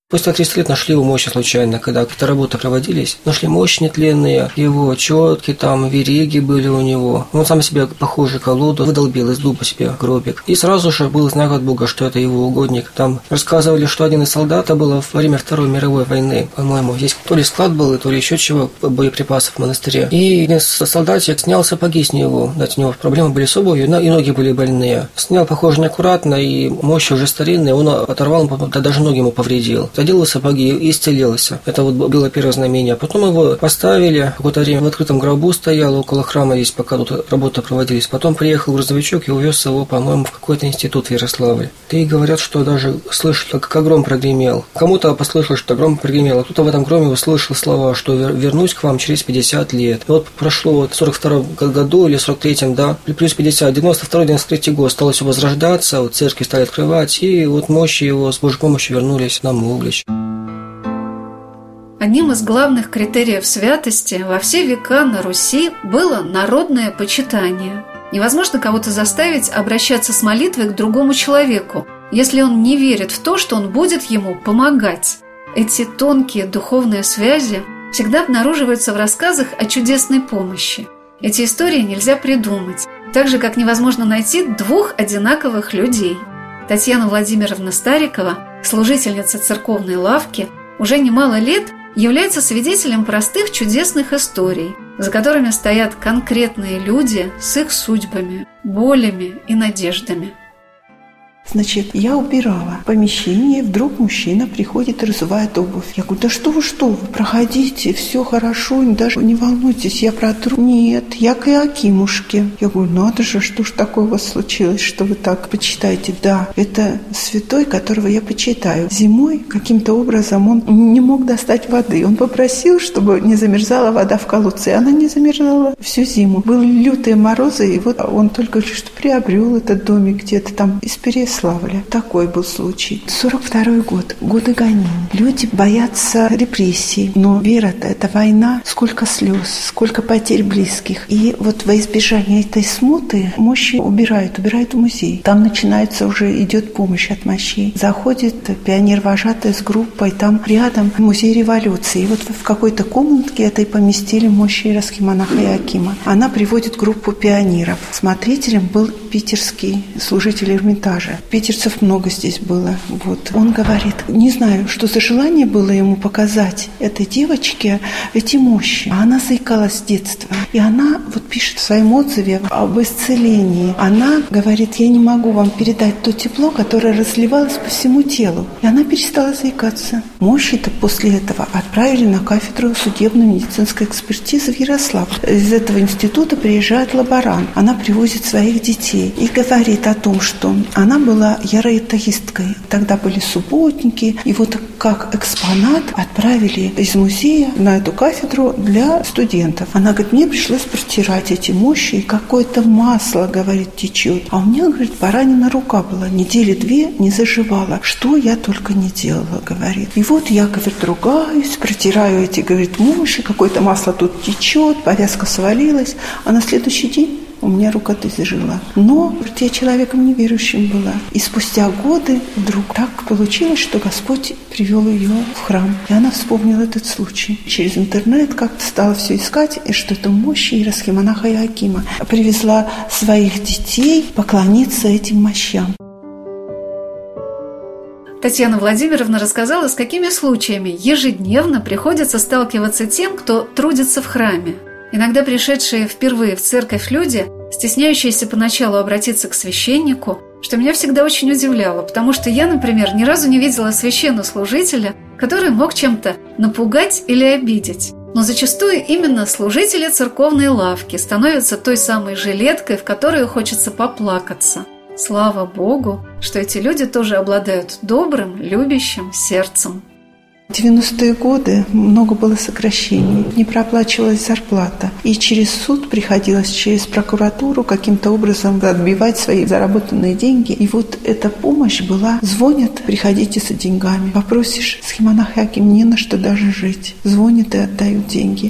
После 0.09 0.31
30 0.31 0.55
лет 0.55 0.69
нашли 0.69 0.93
его 0.93 1.03
мощи 1.03 1.27
случайно, 1.27 1.79
когда 1.79 2.05
какие-то 2.05 2.27
работы 2.27 2.57
проводились. 2.57 3.17
Нашли 3.25 3.49
мощи 3.49 3.83
нетленные, 3.83 4.49
его 4.55 4.95
четки, 4.95 5.53
там, 5.53 5.89
вереги 5.89 6.39
были 6.39 6.69
у 6.69 6.79
него. 6.79 7.27
Он 7.33 7.45
сам 7.45 7.61
себе 7.61 7.87
похожий 7.87 8.39
колоду 8.39 8.85
выдолбил 8.85 9.31
из 9.31 9.39
дуба 9.39 9.65
себе 9.65 9.91
гробик. 9.99 10.45
И 10.47 10.55
сразу 10.55 10.93
же 10.93 11.09
был 11.09 11.29
знак 11.29 11.51
от 11.51 11.61
Бога, 11.61 11.87
что 11.87 12.05
это 12.05 12.19
его 12.19 12.47
угодник. 12.47 12.89
Там 12.95 13.19
рассказывали, 13.27 13.85
что 13.85 14.05
один 14.05 14.23
из 14.23 14.29
солдат 14.29 14.73
был 14.77 14.91
во 14.91 15.03
время 15.11 15.37
Второй 15.37 15.67
мировой 15.67 16.05
войны, 16.05 16.47
по-моему. 16.55 16.95
Здесь 16.95 17.17
то 17.27 17.35
ли 17.35 17.43
склад 17.43 17.73
был, 17.73 17.97
то 17.97 18.09
ли 18.09 18.15
еще 18.15 18.37
чего, 18.37 18.71
боеприпасов 18.81 19.55
в 19.55 19.59
монастыре. 19.59 20.07
И 20.09 20.45
один 20.45 20.61
солдатик 20.61 21.37
снял 21.37 21.65
сапоги 21.65 22.01
с 22.01 22.13
него. 22.13 22.53
Дать 22.55 22.77
у 22.77 22.81
него 22.81 22.95
проблемы 22.97 23.31
были 23.31 23.43
с 23.43 23.57
обувью, 23.57 23.87
и 23.87 24.09
ноги 24.09 24.31
были 24.31 24.53
больные. 24.53 25.09
Снял, 25.17 25.45
похоже, 25.45 25.81
неаккуратно, 25.81 26.35
и 26.35 26.69
мощи 26.69 27.11
уже 27.11 27.27
старинные, 27.27 27.73
он 27.73 27.89
оторвал, 27.89 28.47
даже 28.47 29.03
ноги 29.03 29.17
ему 29.17 29.31
повредил 29.31 29.89
одел 29.99 30.25
сапоги 30.25 30.69
и 30.69 30.91
исцелился. 30.91 31.59
Это 31.65 31.83
вот 31.83 31.93
было 31.93 32.29
первое 32.29 32.51
знамение. 32.51 32.95
Потом 32.95 33.25
его 33.25 33.55
поставили, 33.55 34.33
какое-то 34.37 34.61
время 34.61 34.81
в 34.81 34.87
открытом 34.87 35.19
гробу 35.19 35.51
стоял 35.53 35.95
около 35.95 36.23
храма 36.23 36.55
здесь, 36.55 36.71
пока 36.71 36.97
тут 36.97 37.31
работы 37.31 37.61
проводились. 37.61 38.07
Потом 38.07 38.35
приехал 38.35 38.73
грузовичок 38.73 39.27
и 39.27 39.31
увез 39.31 39.65
его, 39.65 39.85
по-моему, 39.85 40.25
в 40.25 40.31
какой-то 40.31 40.67
институт 40.67 41.07
в 41.07 41.11
Ярославле. 41.11 41.71
И 41.89 42.05
говорят, 42.05 42.39
что 42.39 42.63
даже 42.63 42.99
слышали, 43.11 43.59
как 43.59 43.83
гром 43.83 44.03
прогремел. 44.03 44.65
Кому-то 44.73 45.13
послышалось, 45.13 45.59
что 45.59 45.75
гром 45.75 45.97
прогремел, 45.97 46.39
а 46.39 46.43
кто-то 46.43 46.63
в 46.63 46.67
этом 46.67 46.83
громе 46.83 47.07
услышал 47.07 47.55
слова, 47.55 47.95
что 47.95 48.13
вернусь 48.13 48.73
к 48.73 48.83
вам 48.83 48.97
через 48.97 49.23
50 49.23 49.73
лет. 49.73 50.01
И 50.07 50.11
вот 50.11 50.27
прошло 50.27 50.73
вот 50.73 50.93
в 50.93 50.95
42 50.95 51.43
году 51.71 52.07
или 52.07 52.17
43-м, 52.17 52.75
да, 52.75 52.97
плюс 53.05 53.33
50, 53.33 53.75
92-93 53.77 54.71
год 54.73 54.91
стало 54.91 55.11
все 55.11 55.25
возрождаться, 55.25 56.01
вот 56.01 56.15
церкви 56.15 56.43
стали 56.43 56.63
открывать, 56.63 57.21
и 57.21 57.45
вот 57.45 57.69
мощи 57.69 58.03
его 58.03 58.31
с 58.31 58.39
Божьей 58.39 58.59
помощью 58.59 58.95
вернулись 58.97 59.43
на 59.43 59.53
Углич. 59.87 60.05
Одним 61.99 62.31
из 62.31 62.43
главных 62.43 62.89
критериев 62.89 63.45
святости 63.45 64.23
во 64.27 64.39
все 64.39 64.65
века 64.65 65.03
на 65.03 65.21
Руси 65.21 65.71
было 65.83 66.21
народное 66.21 66.91
почитание. 66.91 67.85
Невозможно 68.11 68.59
кого-то 68.59 68.91
заставить 68.91 69.49
обращаться 69.49 70.13
с 70.13 70.21
молитвой 70.23 70.69
к 70.69 70.75
другому 70.75 71.13
человеку, 71.13 71.87
если 72.11 72.41
он 72.41 72.61
не 72.61 72.77
верит 72.77 73.11
в 73.11 73.19
то, 73.19 73.37
что 73.37 73.55
он 73.55 73.71
будет 73.71 74.03
ему 74.03 74.35
помогать. 74.35 75.19
Эти 75.55 75.85
тонкие 75.85 76.45
духовные 76.45 77.03
связи 77.03 77.63
всегда 77.91 78.21
обнаруживаются 78.21 78.93
в 78.93 78.97
рассказах 78.97 79.47
о 79.57 79.65
чудесной 79.65 80.21
помощи. 80.21 80.87
Эти 81.19 81.43
истории 81.43 81.81
нельзя 81.81 82.15
придумать, 82.15 82.85
так 83.11 83.27
же, 83.27 83.39
как 83.39 83.57
невозможно 83.57 84.05
найти 84.05 84.45
двух 84.45 84.93
одинаковых 84.97 85.73
людей. 85.73 86.15
Татьяна 86.69 87.07
Владимировна 87.07 87.71
Старикова, 87.71 88.46
служительница 88.63 89.39
церковной 89.39 89.95
лавки, 89.95 90.47
уже 90.79 90.97
немало 90.99 91.39
лет 91.39 91.71
является 91.95 92.41
свидетелем 92.41 93.05
простых 93.05 93.51
чудесных 93.51 94.13
историй, 94.13 94.75
за 94.97 95.09
которыми 95.09 95.49
стоят 95.49 95.95
конкретные 95.95 96.79
люди 96.79 97.31
с 97.39 97.57
их 97.57 97.71
судьбами, 97.71 98.47
болями 98.63 99.41
и 99.47 99.55
надеждами. 99.55 100.33
Значит, 101.51 101.87
я 101.93 102.17
убирала 102.17 102.79
помещение, 102.85 103.63
вдруг 103.63 103.99
мужчина 103.99 104.47
приходит 104.47 105.03
и 105.03 105.05
разувает 105.05 105.57
обувь. 105.57 105.93
Я 105.95 106.03
говорю, 106.03 106.21
да 106.21 106.29
что 106.29 106.51
вы, 106.51 106.61
что 106.61 106.87
вы, 106.87 107.07
проходите, 107.07 107.93
все 107.93 108.23
хорошо, 108.23 108.83
даже 108.83 109.19
не 109.19 109.35
волнуйтесь, 109.35 110.03
я 110.03 110.11
протру. 110.11 110.61
Нет, 110.61 111.15
я 111.15 111.33
к 111.35 111.47
Иакимушке. 111.47 112.49
Я 112.59 112.69
говорю, 112.69 112.91
надо 112.91 113.23
же, 113.23 113.39
что 113.39 113.63
ж 113.63 113.71
такое 113.71 114.05
у 114.05 114.07
вас 114.07 114.23
случилось, 114.27 114.81
что 114.81 115.05
вы 115.05 115.15
так 115.15 115.49
почитаете? 115.49 116.13
Да, 116.21 116.49
это 116.55 116.99
святой, 117.13 117.65
которого 117.65 118.07
я 118.07 118.21
почитаю. 118.21 118.89
Зимой 118.91 119.39
каким-то 119.39 119.93
образом 119.93 120.47
он 120.49 120.63
не 120.93 120.99
мог 120.99 121.25
достать 121.25 121.69
воды. 121.69 122.05
Он 122.05 122.15
попросил, 122.15 122.79
чтобы 122.79 123.21
не 123.21 123.35
замерзала 123.35 123.91
вода 123.91 124.17
в 124.17 124.27
колодце. 124.27 124.71
И 124.71 124.73
она 124.73 124.91
не 124.91 125.07
замерзала 125.07 125.75
всю 125.79 126.03
зиму. 126.03 126.41
Были 126.45 126.83
лютые 126.83 127.15
морозы, 127.15 127.75
и 127.75 127.79
вот 127.79 127.99
он 128.01 128.29
только 128.29 128.61
что 128.61 128.91
приобрел 128.91 129.55
этот 129.55 129.85
домик 129.85 130.23
где-то 130.23 130.53
там 130.53 130.79
из 130.81 130.97
Перес 130.97 131.36
Переславля. 131.37 131.83
Такой 131.89 132.27
был 132.27 132.43
случай. 132.43 133.03
42 133.07 133.83
год, 133.83 134.15
годы 134.21 134.53
гонений. 134.53 134.87
Люди 135.13 135.47
боятся 135.51 136.27
репрессий. 136.31 137.11
Но 137.15 137.39
вера-то– 137.39 137.87
это 137.89 138.09
война. 138.11 138.61
Сколько 138.65 139.05
слез, 139.05 139.65
сколько 139.67 140.01
потерь 140.01 140.43
близких. 140.43 141.05
И 141.09 141.35
вот 141.37 141.65
во 141.65 141.75
избежание 141.77 142.41
этой 142.41 142.63
смуты 142.63 143.33
мощи 143.37 143.75
убирают, 143.75 144.39
убирают 144.39 144.73
в 144.73 144.77
музей. 144.77 145.21
Там 145.23 145.43
начинается 145.43 146.07
уже, 146.07 146.41
идет 146.41 146.73
помощь 146.73 147.11
от 147.11 147.25
мощей. 147.25 147.73
Заходит 147.75 148.35
пионер-вожатый 148.65 149.53
с 149.53 149.61
группой, 149.61 150.11
там 150.11 150.41
рядом 150.45 150.91
музей 150.97 151.33
революции. 151.33 152.03
И 152.03 152.07
вот 152.07 152.19
в 152.19 152.43
какой-то 152.43 152.83
комнатке 152.83 153.43
этой 153.43 153.65
поместили 153.65 154.27
мощи 154.27 154.67
Иросхимонаха 154.67 155.35
Иакима. 155.35 155.95
Она 156.05 156.29
приводит 156.29 156.77
группу 156.77 157.11
пионеров. 157.11 157.77
Смотрителем 157.91 158.67
был 158.73 158.87
питерский 158.87 159.83
служитель 159.99 160.51
Эрмитажа. 160.51 161.19
Питерцев 161.29 161.81
много 161.81 162.09
здесь 162.09 162.39
было. 162.39 162.75
Вот. 162.87 163.31
Он 163.33 163.51
говорит, 163.51 163.95
не 164.07 164.31
знаю, 164.31 164.67
что 164.67 164.87
за 164.87 165.01
желание 165.01 165.45
было 165.45 165.71
ему 165.71 165.95
показать 165.95 166.69
этой 166.79 167.05
девочке 167.05 167.79
эти 168.13 168.37
мощи. 168.37 168.89
А 168.93 169.03
она 169.03 169.19
заикалась 169.19 169.79
с 169.79 169.81
детства. 169.81 170.35
И 170.53 170.59
она 170.59 171.01
вот 171.13 171.23
пишет 171.37 171.59
в 171.59 171.61
своем 171.61 171.93
отзыве 171.93 172.41
об 172.49 172.79
исцелении. 172.79 173.75
Она 173.77 174.23
говорит, 174.31 174.77
я 174.77 174.87
не 174.87 174.97
могу 174.97 175.29
вам 175.29 175.51
передать 175.51 176.01
то 176.01 176.11
тепло, 176.11 176.49
которое 176.49 176.97
разливалось 176.97 177.59
по 177.63 177.69
всему 177.69 178.01
телу. 178.01 178.47
И 178.63 178.65
она 178.65 178.83
перестала 178.83 179.35
заикаться. 179.35 180.01
Мощи-то 180.19 180.71
после 180.81 181.17
этого 181.17 181.47
отправили 181.53 182.07
на 182.07 182.17
кафедру 182.17 182.73
судебно-медицинской 182.73 183.85
экспертизы 183.85 184.51
в 184.51 184.59
Ярослав. 184.59 185.07
Из 185.25 185.53
этого 185.53 185.77
института 185.79 186.35
приезжает 186.35 186.95
лаборант. 186.95 187.47
Она 187.53 187.75
привозит 187.75 188.25
своих 188.25 188.63
детей 188.63 189.13
и 189.15 189.27
говорит 189.27 189.85
о 189.85 189.93
том, 189.93 190.19
что 190.21 190.55
она 190.73 190.97
была 190.97 191.37
яроитаисткой. 191.43 192.55
Тогда 192.67 192.97
были 192.97 193.19
субботники. 193.19 194.19
И 194.25 194.33
вот 194.33 194.57
как 194.79 195.13
экспонат 195.13 195.83
отправили 195.93 196.73
из 196.77 196.95
музея 196.95 197.51
на 197.57 197.77
эту 197.77 197.91
кафедру 197.91 198.55
для 198.57 199.03
студентов. 199.03 199.69
Она 199.73 199.91
говорит, 199.91 200.13
мне 200.13 200.25
пришлось 200.25 200.61
протирать 200.61 201.26
эти 201.31 201.51
мощи, 201.51 201.95
и 201.95 202.01
какое-то 202.01 202.61
масло, 202.61 203.27
говорит, 203.27 203.75
течет. 203.75 204.23
А 204.29 204.37
у 204.37 204.45
меня, 204.45 204.69
говорит, 204.69 204.95
поранена 204.95 205.49
рука 205.49 205.83
была. 205.83 206.09
Недели 206.09 206.53
две 206.53 206.91
не 206.99 207.09
заживала. 207.11 207.79
Что 207.81 208.15
я 208.15 208.35
только 208.35 208.73
не 208.73 208.89
делала, 208.89 209.41
говорит. 209.45 209.89
И 209.95 210.03
вот 210.03 210.29
я, 210.29 210.47
говорит, 210.47 210.83
ругаюсь, 210.83 211.57
протираю 211.57 212.23
эти, 212.23 212.41
говорит, 212.41 212.79
мощи, 212.79 213.21
какое-то 213.21 213.61
масло 213.61 213.93
тут 213.93 214.23
течет, 214.23 214.83
повязка 214.83 215.25
свалилась. 215.25 215.95
А 216.25 216.31
на 216.31 216.41
следующий 216.41 216.87
день 216.87 217.26
у 217.41 217.47
меня 217.47 217.71
рука 217.71 217.95
зажила. 218.15 218.59
Но 218.75 219.15
я 219.39 219.49
человеком 219.49 220.05
неверующим 220.05 220.67
была. 220.67 220.93
И 221.11 221.19
спустя 221.19 221.69
годы 221.69 222.21
вдруг 222.35 222.73
так 222.73 222.89
получилось, 223.07 223.59
что 223.59 223.79
Господь 223.79 224.33
привел 224.49 224.87
ее 224.87 225.09
в 225.35 225.41
храм. 225.41 225.75
И 225.89 225.93
она 225.93 226.11
вспомнила 226.11 226.61
этот 226.61 226.85
случай. 226.85 227.39
Через 227.47 227.77
интернет 227.77 228.33
как-то 228.33 228.63
стала 228.63 228.93
все 228.95 229.15
искать, 229.15 229.59
и 229.65 229.73
что 229.73 229.93
это 229.93 230.09
мощи 230.09 230.61
Иросхимонаха 230.61 231.31
Иакима. 231.31 231.83
Привезла 232.07 232.69
своих 232.89 233.43
детей 233.43 234.05
поклониться 234.15 234.87
этим 234.87 235.21
мощам. 235.21 235.75
Татьяна 238.21 238.57
Владимировна 238.57 239.19
рассказала, 239.19 239.67
с 239.67 239.75
какими 239.75 240.09
случаями 240.09 240.75
ежедневно 240.77 241.61
приходится 241.61 242.17
сталкиваться 242.17 242.87
тем, 242.87 243.15
кто 243.15 243.41
трудится 243.43 244.01
в 244.01 244.07
храме. 244.07 244.55
Иногда 244.91 245.23
пришедшие 245.23 245.87
впервые 245.87 246.35
в 246.35 246.41
церковь 246.41 246.91
люди, 246.91 247.27
стесняющиеся 247.51 248.27
поначалу 248.27 248.77
обратиться 248.77 249.27
к 249.27 249.33
священнику, 249.33 250.19
что 250.41 250.57
меня 250.57 250.73
всегда 250.73 251.03
очень 251.03 251.31
удивляло, 251.31 251.81
потому 251.81 252.13
что 252.13 252.29
я, 252.29 252.47
например, 252.47 252.95
ни 252.95 253.03
разу 253.03 253.27
не 253.27 253.39
видела 253.39 253.71
священнослужителя, 253.71 254.95
который 255.17 255.49
мог 255.49 255.73
чем-то 255.73 256.15
напугать 256.37 257.03
или 257.07 257.25
обидеть. 257.25 257.93
Но 258.13 258.23
зачастую 258.23 258.83
именно 258.85 259.25
служители 259.25 259.89
церковной 259.89 260.47
лавки 260.47 260.95
становятся 260.95 261.57
той 261.57 261.77
самой 261.77 262.15
жилеткой, 262.15 262.77
в 262.77 262.83
которую 262.83 263.27
хочется 263.27 263.71
поплакаться. 263.71 264.65
Слава 264.95 265.45
Богу, 265.45 266.05
что 266.21 266.39
эти 266.39 266.57
люди 266.57 266.85
тоже 266.85 267.17
обладают 267.17 267.79
добрым, 267.81 268.37
любящим 268.37 269.11
сердцем. 269.13 269.83
В 270.49 270.51
90-е 270.51 271.13
годы 271.13 271.65
много 271.73 272.15
было 272.15 272.35
сокращений, 272.35 273.25
не 273.35 273.43
проплачивалась 273.43 274.25
зарплата. 274.25 274.91
И 275.03 275.13
через 275.15 275.49
суд 275.49 275.89
приходилось, 275.89 276.49
через 276.49 276.85
прокуратуру 276.85 277.63
каким-то 277.63 278.11
образом 278.11 278.59
отбивать 278.63 279.17
свои 279.17 279.45
заработанные 279.45 280.15
деньги. 280.15 280.53
И 280.53 280.67
вот 280.67 280.97
эта 281.03 281.29
помощь 281.29 281.81
была, 281.81 282.19
звонят, 282.21 282.81
приходите 282.85 283.41
за 283.41 283.53
деньгами. 283.55 284.11
Попросишь 284.11 284.79
схемонах 284.83 285.37
Аким 285.37 285.73
не 285.73 285.83
на 285.83 285.97
что 285.97 286.17
даже 286.17 286.51
жить. 286.51 286.95
Звонят 287.03 287.53
и 287.53 287.59
отдают 287.59 288.07
деньги. 288.07 288.49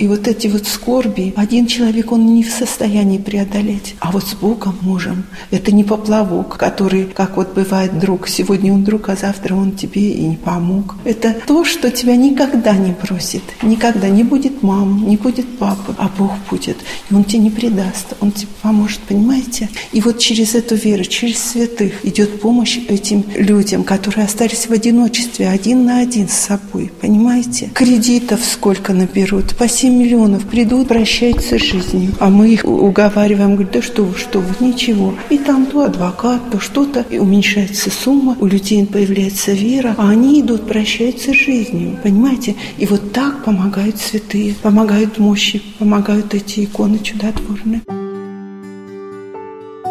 И 0.00 0.08
вот 0.08 0.26
эти 0.26 0.46
вот 0.46 0.66
скорби, 0.66 1.34
один 1.36 1.66
человек, 1.66 2.10
он 2.10 2.34
не 2.34 2.42
в 2.42 2.50
состоянии 2.50 3.18
преодолеть. 3.18 3.96
А 4.00 4.10
вот 4.10 4.24
с 4.24 4.32
Богом 4.32 4.74
можем. 4.80 5.24
Это 5.50 5.72
не 5.72 5.84
поплавок, 5.84 6.56
который, 6.56 7.04
как 7.04 7.36
вот 7.36 7.52
бывает 7.52 7.98
друг, 7.98 8.26
сегодня 8.26 8.72
он 8.72 8.82
друг, 8.82 9.10
а 9.10 9.16
завтра 9.16 9.54
он 9.54 9.72
тебе 9.72 10.10
и 10.12 10.22
не 10.22 10.36
помог. 10.36 10.96
Это 11.04 11.36
то, 11.46 11.64
что 11.66 11.90
тебя 11.90 12.16
никогда 12.16 12.74
не 12.76 12.92
просит. 12.92 13.42
Никогда 13.62 14.08
не 14.08 14.24
будет 14.24 14.62
мамы, 14.62 15.06
не 15.06 15.18
будет 15.18 15.58
папы, 15.58 15.94
а 15.98 16.10
Бог 16.16 16.32
будет. 16.48 16.78
И 17.10 17.14
он 17.14 17.24
тебе 17.24 17.40
не 17.40 17.50
предаст, 17.50 18.14
он 18.20 18.32
тебе 18.32 18.48
поможет, 18.62 19.00
понимаете? 19.00 19.68
И 19.92 20.00
вот 20.00 20.18
через 20.18 20.54
эту 20.54 20.76
веру, 20.76 21.04
через 21.04 21.42
святых 21.42 22.06
идет 22.06 22.40
помощь 22.40 22.78
этим 22.88 23.22
людям, 23.34 23.84
которые 23.84 24.24
остались 24.24 24.66
в 24.66 24.72
одиночестве, 24.72 25.50
один 25.50 25.84
на 25.84 26.00
один 26.00 26.26
с 26.26 26.32
собой, 26.32 26.90
понимаете? 27.02 27.70
Кредитов 27.74 28.40
сколько 28.42 28.94
наберут, 28.94 29.54
7 29.68 29.89
миллионов 29.90 30.46
придут, 30.46 30.88
прощаются 30.88 31.58
с 31.58 31.62
жизнью. 31.62 32.12
А 32.18 32.28
мы 32.28 32.50
их 32.50 32.64
уговариваем, 32.64 33.54
говорят, 33.54 33.72
да 33.72 33.82
что 33.82 34.04
вы, 34.04 34.16
что 34.16 34.40
вы, 34.40 34.66
ничего. 34.66 35.14
И 35.30 35.38
там 35.38 35.66
то 35.66 35.84
адвокат, 35.84 36.40
то 36.50 36.60
что-то, 36.60 37.04
и 37.10 37.18
уменьшается 37.18 37.90
сумма, 37.90 38.36
у 38.40 38.46
людей 38.46 38.84
появляется 38.86 39.52
вера, 39.52 39.94
а 39.98 40.10
они 40.10 40.40
идут, 40.40 40.66
прощаются 40.66 41.32
с 41.32 41.36
жизнью, 41.36 41.98
понимаете? 42.02 42.56
И 42.78 42.86
вот 42.86 43.12
так 43.12 43.44
помогают 43.44 43.98
святые, 43.98 44.54
помогают 44.54 45.18
мощи, 45.18 45.62
помогают 45.78 46.34
эти 46.34 46.64
иконы 46.64 46.98
чудотворные. 46.98 47.82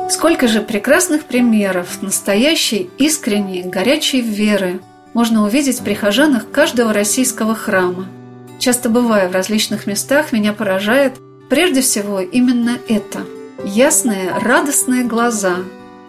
Сколько 0.10 0.48
же 0.48 0.62
прекрасных 0.62 1.26
примеров 1.26 2.02
настоящей, 2.02 2.90
искренней, 2.98 3.62
горячей 3.64 4.22
веры 4.22 4.80
можно 5.14 5.44
увидеть 5.44 5.80
в 5.80 5.84
прихожанах 5.84 6.50
каждого 6.52 6.94
российского 6.94 7.56
храма– 7.56 8.08
Часто 8.60 8.90
бывая 8.90 9.30
в 9.30 9.32
различных 9.32 9.88
местах, 9.88 10.34
меня 10.34 10.52
поражает 10.52 11.14
прежде 11.50 11.80
всего 11.80 12.20
именно 12.20 12.78
это. 12.90 13.22
Ясные, 13.64 14.34
радостные 14.38 15.06
глаза, 15.06 15.60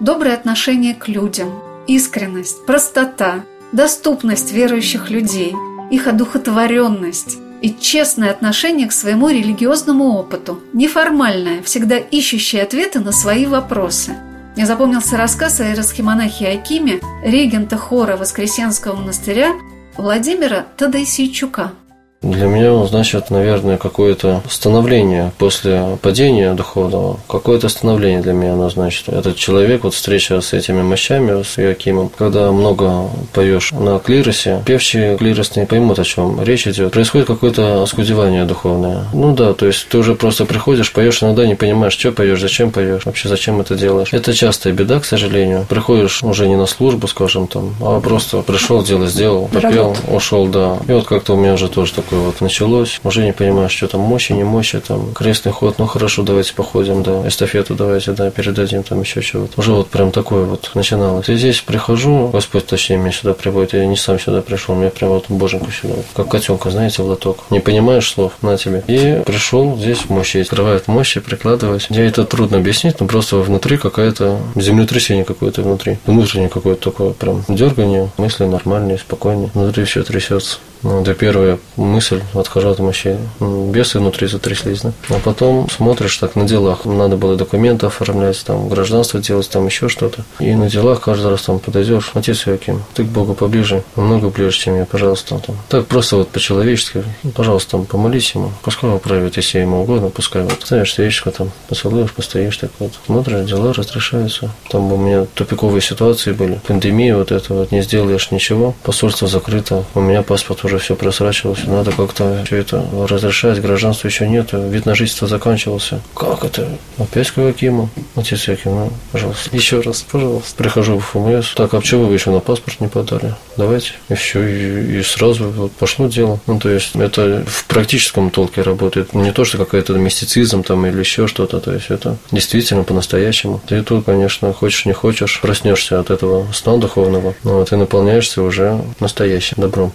доброе 0.00 0.34
отношение 0.34 0.94
к 0.94 1.06
людям, 1.06 1.52
искренность, 1.86 2.66
простота, 2.66 3.44
доступность 3.70 4.52
верующих 4.52 5.10
людей, 5.10 5.54
их 5.92 6.08
одухотворенность 6.08 7.38
и 7.62 7.72
честное 7.72 8.32
отношение 8.32 8.88
к 8.88 8.92
своему 8.92 9.28
религиозному 9.28 10.16
опыту, 10.16 10.58
неформальное, 10.72 11.62
всегда 11.62 11.98
ищущее 11.98 12.64
ответы 12.64 12.98
на 12.98 13.12
свои 13.12 13.46
вопросы. 13.46 14.16
Мне 14.56 14.66
запомнился 14.66 15.16
рассказ 15.16 15.60
о 15.60 15.66
иеросхимонахе 15.66 16.48
Акиме, 16.48 17.00
регента 17.22 17.76
хора 17.76 18.16
Воскресенского 18.16 18.96
монастыря 18.96 19.52
Владимира 19.96 20.66
Тадайсийчука– 20.76 21.74
для 22.22 22.46
меня 22.46 22.74
он 22.74 22.86
значит, 22.86 23.30
наверное, 23.30 23.78
какое-то 23.78 24.42
становление 24.48 25.32
после 25.38 25.98
падения 26.02 26.52
духовного. 26.52 27.18
Какое-то 27.26 27.68
становление 27.68 28.20
для 28.20 28.34
меня 28.34 28.52
оно 28.52 28.68
значит. 28.68 29.08
Этот 29.08 29.36
человек, 29.36 29.84
вот 29.84 29.94
встреча 29.94 30.40
с 30.40 30.52
этими 30.52 30.82
мощами, 30.82 31.42
с 31.42 31.58
Иакимом, 31.58 32.10
когда 32.16 32.52
много 32.52 33.08
поешь 33.32 33.72
на 33.72 33.98
клиросе, 33.98 34.62
певчие 34.66 35.16
клиросные 35.16 35.66
поймут, 35.66 35.98
о 35.98 36.04
чем 36.04 36.42
речь 36.42 36.66
идет. 36.66 36.92
Происходит 36.92 37.26
какое-то 37.26 37.82
оскудевание 37.82 38.44
духовное. 38.44 39.04
Ну 39.14 39.34
да, 39.34 39.54
то 39.54 39.66
есть 39.66 39.88
ты 39.88 39.96
уже 39.96 40.14
просто 40.14 40.44
приходишь, 40.44 40.92
поешь, 40.92 41.22
иногда 41.22 41.46
не 41.46 41.54
понимаешь, 41.54 41.94
что 41.94 42.12
поешь, 42.12 42.40
зачем 42.40 42.70
поешь, 42.70 43.06
вообще 43.06 43.28
зачем 43.28 43.60
это 43.62 43.76
делаешь. 43.76 44.12
Это 44.12 44.34
частая 44.34 44.74
беда, 44.74 45.00
к 45.00 45.06
сожалению. 45.06 45.64
Приходишь 45.68 46.22
уже 46.22 46.48
не 46.48 46.56
на 46.56 46.66
службу, 46.66 47.06
скажем 47.08 47.46
там, 47.46 47.74
а 47.80 47.98
просто 48.00 48.42
пришел, 48.42 48.82
дело 48.82 49.06
сделал, 49.06 49.48
попел, 49.48 49.96
ушел, 50.08 50.46
да. 50.48 50.76
И 50.86 50.92
вот 50.92 51.06
как-то 51.06 51.32
у 51.32 51.36
меня 51.36 51.54
уже 51.54 51.68
тоже 51.68 51.94
такое 51.94 52.09
такое 52.10 52.26
вот 52.26 52.40
началось. 52.40 53.00
Уже 53.04 53.24
не 53.24 53.32
понимаешь, 53.32 53.70
что 53.70 53.86
там 53.86 54.00
мощи, 54.00 54.32
не 54.32 54.42
мощи, 54.42 54.80
там 54.80 55.12
крестный 55.14 55.52
ход, 55.52 55.78
ну 55.78 55.86
хорошо, 55.86 56.22
давайте 56.22 56.54
походим, 56.54 57.04
да, 57.04 57.26
эстафету 57.26 57.74
давайте, 57.74 58.12
да, 58.12 58.30
передадим, 58.30 58.82
там 58.82 59.00
еще 59.00 59.22
чего-то. 59.22 59.60
Уже 59.60 59.72
вот 59.72 59.88
прям 59.88 60.10
такое 60.10 60.44
вот 60.44 60.72
начиналось. 60.74 61.28
И 61.28 61.36
здесь 61.36 61.60
прихожу, 61.60 62.28
Господь, 62.28 62.66
точнее, 62.66 62.96
меня 62.96 63.12
сюда 63.12 63.32
приводит, 63.32 63.74
я 63.74 63.86
не 63.86 63.96
сам 63.96 64.18
сюда 64.18 64.42
пришел, 64.42 64.74
мне 64.74 64.90
прям 64.90 65.10
вот 65.10 65.26
боженьку 65.28 65.70
сюда, 65.70 65.94
как 66.14 66.28
котенка, 66.28 66.70
знаете, 66.70 67.02
в 67.02 67.06
лоток. 67.06 67.44
Не 67.50 67.60
понимаешь 67.60 68.10
слов, 68.10 68.32
на 68.42 68.56
тебе. 68.56 68.82
И 68.88 69.22
пришел 69.24 69.76
здесь 69.76 70.08
мощи, 70.08 70.38
открывает 70.38 70.88
мощи, 70.88 71.20
прикладывать. 71.20 71.90
Мне 71.90 72.06
это 72.06 72.24
трудно 72.24 72.58
объяснить, 72.58 72.98
но 72.98 73.06
просто 73.06 73.36
внутри 73.36 73.76
какая-то 73.76 74.40
землетрясение 74.56 75.24
какое-то 75.24 75.62
внутри. 75.62 75.98
Внутреннее 76.06 76.48
какое-то 76.48 76.90
такое 76.90 77.10
прям 77.12 77.44
дергание, 77.46 78.10
мысли 78.16 78.44
нормальные, 78.44 78.98
спокойнее. 78.98 79.50
Внутри 79.54 79.84
все 79.84 80.02
трясется. 80.02 80.58
Это 80.82 81.14
первая 81.14 81.58
мысль, 81.76 82.22
отхожу 82.34 82.70
от 82.70 82.78
мощей. 82.78 83.16
Бесы 83.40 83.98
внутри 83.98 84.26
затряслись, 84.26 84.80
да. 84.80 84.92
А 85.10 85.18
потом 85.22 85.68
смотришь 85.68 86.16
так 86.16 86.36
на 86.36 86.44
делах. 86.44 86.84
Надо 86.84 87.16
было 87.16 87.36
документы 87.36 87.86
оформлять, 87.86 88.42
там, 88.44 88.68
гражданство 88.68 89.20
делать, 89.20 89.48
там 89.50 89.66
еще 89.66 89.88
что-то. 89.88 90.24
И 90.38 90.54
на 90.54 90.70
делах 90.70 91.00
каждый 91.00 91.30
раз 91.30 91.42
там 91.42 91.58
подойдешь, 91.58 92.10
отец 92.14 92.46
Иоаким, 92.46 92.82
ты 92.94 93.04
к 93.04 93.08
Богу 93.08 93.34
поближе, 93.34 93.82
намного 93.96 94.28
ближе, 94.28 94.56
чем 94.56 94.76
я, 94.76 94.86
пожалуйста. 94.86 95.38
Там. 95.38 95.56
Так 95.68 95.86
просто 95.86 96.16
вот 96.16 96.28
по-человечески, 96.28 97.04
пожалуйста, 97.34 97.72
там, 97.72 97.84
помолись 97.84 98.34
ему, 98.34 98.52
пускай 98.62 98.90
он 98.90 98.98
правит, 98.98 99.36
если 99.36 99.58
ему 99.58 99.82
угодно, 99.82 100.08
пускай 100.08 100.42
вот 100.42 100.58
ставишь 100.64 100.94
свечку, 100.94 101.30
там, 101.30 101.50
поцелуешь, 101.68 102.12
постоишь, 102.12 102.56
так 102.56 102.70
вот. 102.78 102.92
Смотришь, 103.06 103.46
дела 103.46 103.72
разрешаются. 103.72 104.50
Там 104.70 104.92
у 104.92 104.96
меня 104.96 105.26
тупиковые 105.34 105.82
ситуации 105.82 106.32
были. 106.32 106.60
Пандемия 106.66 107.16
вот 107.16 107.32
это 107.32 107.54
вот, 107.54 107.72
не 107.72 107.82
сделаешь 107.82 108.30
ничего, 108.30 108.74
посольство 108.82 109.28
закрыто, 109.28 109.84
у 109.94 110.00
меня 110.00 110.22
паспорт 110.22 110.64
уже 110.70 110.78
все 110.78 110.94
просрачивалось, 110.94 111.64
надо 111.64 111.90
как-то 111.90 112.42
все 112.46 112.56
это 112.56 112.84
разрешать, 113.08 113.60
гражданства 113.60 114.06
еще 114.06 114.28
нет, 114.28 114.52
вид 114.52 114.86
на 114.86 114.94
жительство 114.94 115.26
заканчивался. 115.26 116.00
Как 116.14 116.44
это? 116.44 116.68
Опять 116.98 117.30
к 117.30 117.38
Акиму? 117.38 117.90
Отец 118.14 118.46
Яким, 118.46 118.72
ну, 118.72 118.92
пожалуйста. 119.10 119.54
Еще 119.56 119.80
раз, 119.80 120.02
пожалуйста. 120.02 120.54
Прихожу 120.56 120.98
в 120.98 121.04
ФМС. 121.04 121.54
Так, 121.54 121.74
а 121.74 121.80
почему 121.80 122.06
вы 122.06 122.14
еще 122.14 122.30
на 122.30 122.40
паспорт 122.40 122.80
не 122.80 122.88
подали? 122.88 123.34
Давайте. 123.56 123.92
И 124.08 124.14
все, 124.14 124.42
и, 124.42 124.98
и 124.98 125.02
сразу 125.02 125.50
вот 125.50 125.72
пошло 125.72 126.06
дело. 126.06 126.38
Ну, 126.46 126.60
то 126.60 126.68
есть, 126.68 126.94
это 126.94 127.44
в 127.46 127.64
практическом 127.64 128.30
толке 128.30 128.62
работает. 128.62 129.12
Не 129.14 129.32
то, 129.32 129.44
что 129.44 129.58
какая-то 129.58 129.94
мистицизм 129.94 130.62
там 130.62 130.86
или 130.86 130.98
еще 130.98 131.26
что-то. 131.26 131.60
То 131.60 131.72
есть, 131.72 131.90
это 131.90 132.16
действительно 132.30 132.84
по-настоящему. 132.84 133.60
Ты 133.66 133.82
тут, 133.82 134.04
конечно, 134.04 134.52
хочешь, 134.52 134.86
не 134.86 134.92
хочешь, 134.92 135.40
проснешься 135.40 135.98
от 135.98 136.10
этого 136.10 136.46
сна 136.52 136.76
духовного, 136.76 137.34
но 137.42 137.64
ты 137.64 137.76
наполняешься 137.76 138.42
уже 138.42 138.80
настоящим 139.00 139.56
добром. 139.60 139.92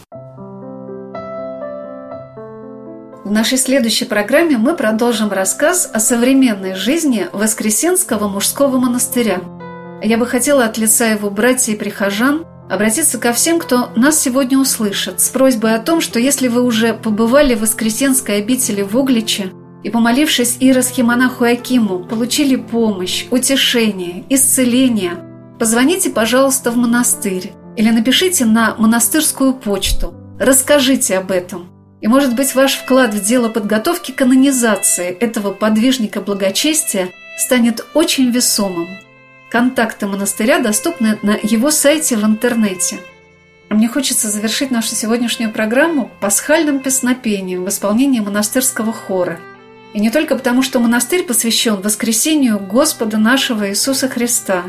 В 3.25 3.31
нашей 3.31 3.57
следующей 3.57 4.05
программе 4.05 4.55
мы 4.55 4.75
продолжим 4.75 5.31
рассказ 5.31 5.89
о 5.91 5.99
современной 5.99 6.75
жизни 6.75 7.27
Воскресенского 7.33 8.27
мужского 8.27 8.77
монастыря. 8.77 9.41
Я 10.03 10.19
бы 10.19 10.27
хотела 10.27 10.65
от 10.65 10.77
лица 10.77 11.07
его 11.07 11.31
братьев 11.31 11.73
и 11.73 11.75
прихожан 11.75 12.45
обратиться 12.69 13.17
ко 13.17 13.33
всем, 13.33 13.57
кто 13.57 13.89
нас 13.95 14.21
сегодня 14.21 14.59
услышит, 14.59 15.21
с 15.21 15.29
просьбой 15.29 15.73
о 15.73 15.79
том, 15.79 16.01
что 16.01 16.19
если 16.19 16.47
вы 16.47 16.61
уже 16.61 16.93
побывали 16.93 17.55
в 17.55 17.61
Воскресенской 17.61 18.37
обители 18.37 18.83
в 18.83 18.95
Угличе 18.95 19.53
и, 19.83 19.89
помолившись 19.89 20.57
иросхимонаху 20.59 21.45
Акиму, 21.45 22.03
получили 22.03 22.57
помощь, 22.57 23.25
утешение, 23.31 24.23
исцеление, 24.29 25.13
позвоните, 25.57 26.11
пожалуйста, 26.11 26.69
в 26.69 26.77
монастырь 26.77 27.53
или 27.75 27.89
напишите 27.89 28.45
на 28.45 28.75
монастырскую 28.77 29.55
почту. 29.55 30.13
Расскажите 30.39 31.17
об 31.17 31.31
этом– 31.31 31.69
и, 32.05 32.07
может 32.07 32.35
быть, 32.35 32.53
ваш 32.53 32.75
вклад 32.75 33.15
в 33.15 33.19
дело 33.19 33.49
подготовки 33.49 34.11
канонизации 34.11 35.09
этого 35.09 35.51
подвижника 35.51 36.21
благочестия 36.21 37.09
станет 37.35 37.83
очень 37.95 38.29
весомым. 38.29 38.87
Контакты 39.49 40.05
монастыря 40.05 40.59
доступны 40.59 41.17
на 41.23 41.35
его 41.41 41.71
сайте 41.71 42.15
в 42.15 42.23
интернете. 42.23 42.99
Мне 43.69 43.87
хочется 43.87 44.29
завершить 44.29 44.69
нашу 44.69 44.93
сегодняшнюю 44.93 45.51
программу 45.51 46.11
пасхальным 46.19 46.79
песнопением 46.79 47.65
в 47.65 47.69
исполнении 47.69 48.19
монастырского 48.19 48.93
хора. 48.93 49.39
И 49.95 49.99
не 49.99 50.11
только 50.11 50.35
потому, 50.35 50.61
что 50.61 50.79
монастырь 50.79 51.23
посвящен 51.23 51.81
воскресению 51.81 52.59
Господа 52.59 53.17
нашего 53.17 53.67
Иисуса 53.67 54.09
Христа, 54.09 54.65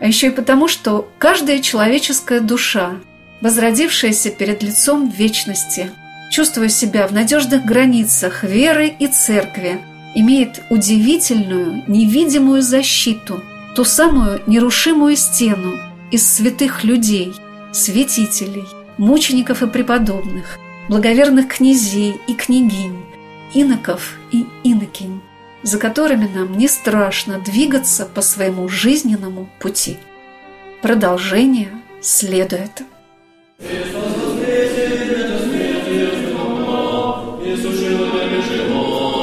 а 0.00 0.06
еще 0.06 0.26
и 0.26 0.30
потому, 0.30 0.68
что 0.68 1.10
каждая 1.16 1.60
человеческая 1.60 2.40
душа, 2.40 2.96
возродившаяся 3.40 4.28
перед 4.30 4.62
лицом 4.62 5.08
вечности– 5.08 5.90
чувствуя 6.34 6.68
себя 6.68 7.06
в 7.06 7.12
надежных 7.12 7.64
границах 7.64 8.42
веры 8.42 8.92
и 8.98 9.06
церкви, 9.06 9.80
имеет 10.16 10.62
удивительную, 10.68 11.84
невидимую 11.86 12.60
защиту, 12.60 13.40
ту 13.76 13.84
самую 13.84 14.42
нерушимую 14.48 15.14
стену 15.14 15.78
из 16.10 16.28
святых 16.28 16.82
людей, 16.82 17.32
святителей, 17.70 18.64
мучеников 18.98 19.62
и 19.62 19.68
преподобных, 19.68 20.58
благоверных 20.88 21.46
князей 21.46 22.16
и 22.26 22.34
княгинь, 22.34 23.04
иноков 23.54 24.18
и 24.32 24.44
инокинь, 24.64 25.20
за 25.62 25.78
которыми 25.78 26.28
нам 26.34 26.58
не 26.58 26.66
страшно 26.66 27.38
двигаться 27.38 28.06
по 28.06 28.22
своему 28.22 28.68
жизненному 28.68 29.48
пути. 29.60 29.98
Продолжение 30.82 31.68
следует. 32.02 32.82
Места 33.60 34.23
и 37.94 37.96
люди. 37.96 39.13